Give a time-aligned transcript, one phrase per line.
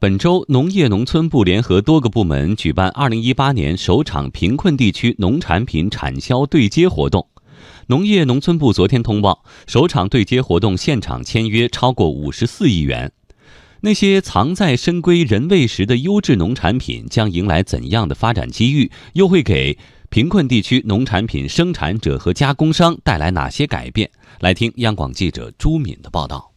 [0.00, 7.26] 本周，农业农村部联合多个部门举办2018年首场贫困地区农产品产销对接活动。
[7.88, 13.10] 农业农村部昨天通报，首场对接活动现场签约超过54亿元。
[13.80, 18.92] 那些藏在深闺人未识的优质农产品将迎来怎样的发展机遇？
[19.14, 19.76] 又会给
[20.10, 24.08] 贫困地区农产品生产者和加工商带来哪些改变？
[24.38, 26.52] 来听央广记者朱敏的报道。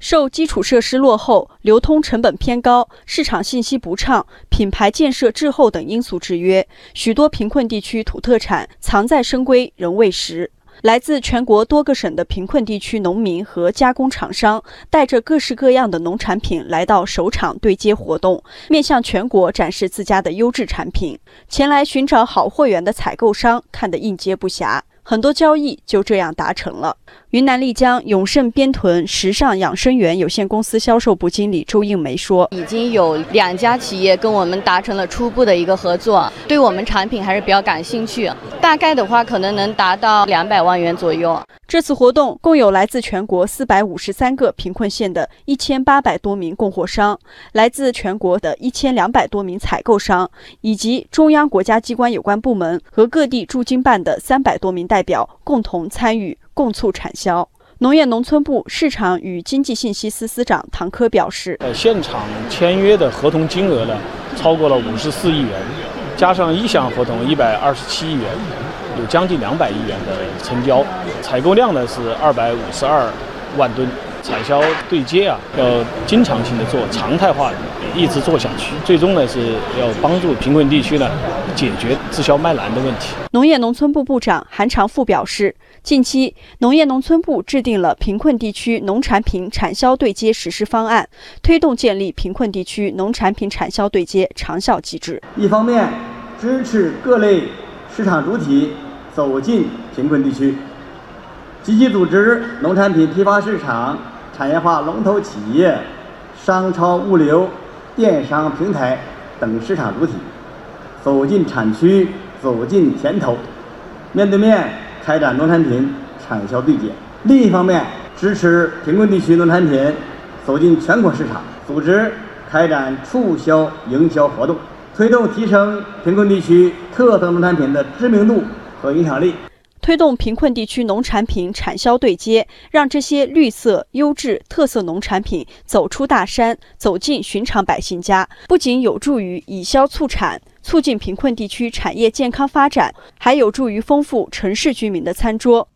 [0.00, 10.50] 受基础设施落后、流通成本偏高、市场信息不畅、品牌建设滞后等因素制约，许多贫困地区土特产藏在深闺人未识。
[10.82, 21.18] 来自全国多个省的贫困地区农民和加工厂商，带着各式各样的农产品来到首场对接活动，面向全国展示自家的优质产品。
[21.46, 26.96] 前来寻找好货源的采购商看得应接不暇，很多交易就这样达成了。
[27.30, 38.30] 云南丽江永盛边屯时尚养生园有限公司销售部经理周应梅说：“已经有两家企业跟我们达成了初步的一个合作，对我们产品还是比较感兴趣。
[38.60, 41.40] 大概的话，可能能达到两百万元左右。
[41.66, 47.18] 这次活动共有来自全国四百五十三个贫困县的一千八百多名供货商，
[47.52, 50.28] 来自全国的一千两百多名采购商，
[50.60, 57.48] 以及中央国家机关有关部门和各地驻京办的三百多名代代表共同参与。”共促产销。
[57.78, 63.96] 农业农村部市场与经济信息司司长唐科表示：“呃，现场签约的合同金额呢，
[64.36, 65.52] 超过了五十四亿元，
[66.18, 68.24] 加上意向合同一百二十七亿元，
[68.98, 70.84] 有将近两百亿元的成交。
[71.22, 73.10] 采购量呢是二百五十二
[73.56, 73.88] 万吨。
[74.22, 75.64] 产销对接啊，要
[76.06, 77.56] 经常性的做，常态化的
[77.94, 81.10] 一直做下去，最终呢是要帮助贫困地区呢
[81.54, 85.54] 解决滞销卖难的问题。”农业农村部部长韩长赋表示。
[85.82, 91.08] 近期，农业农村部制定了贫困地区农产品产销对接实施方案，
[91.42, 95.22] 推动建立贫困地区农产品产销对接长效机制。
[95.38, 95.88] 一方面，
[96.38, 97.44] 支持各类
[97.96, 98.72] 市场主体
[99.14, 100.54] 走进贫困地区，
[101.62, 103.96] 积极组织农产品批发市场、
[104.36, 105.78] 产业化龙头企业、
[106.36, 107.48] 商超物流、
[107.94, 108.98] 电商平台
[109.38, 110.14] 等市场主体
[111.02, 112.08] 走进产区、
[112.42, 113.36] 走进田头，
[114.12, 114.68] 面对面。
[115.02, 116.90] 开展农产品产销对接，
[117.22, 117.82] 另一方面
[118.14, 119.92] 支持贫困地区农产品
[120.44, 122.12] 走进全国市场，组织
[122.48, 124.54] 开展促销营销活动，
[124.94, 128.44] 推动提升贫困地区特色农产品的知名度
[128.82, 129.34] 和影响力。
[129.80, 140.40] 推动贫困地区农产品产销对接，让这些绿色、优质、特色农产品走出大山，走进寻常百姓家，不仅有助于以销促产。
[140.62, 145.66] 促进贫困地区产业健康发展，还有助于丰富城市居民的餐桌。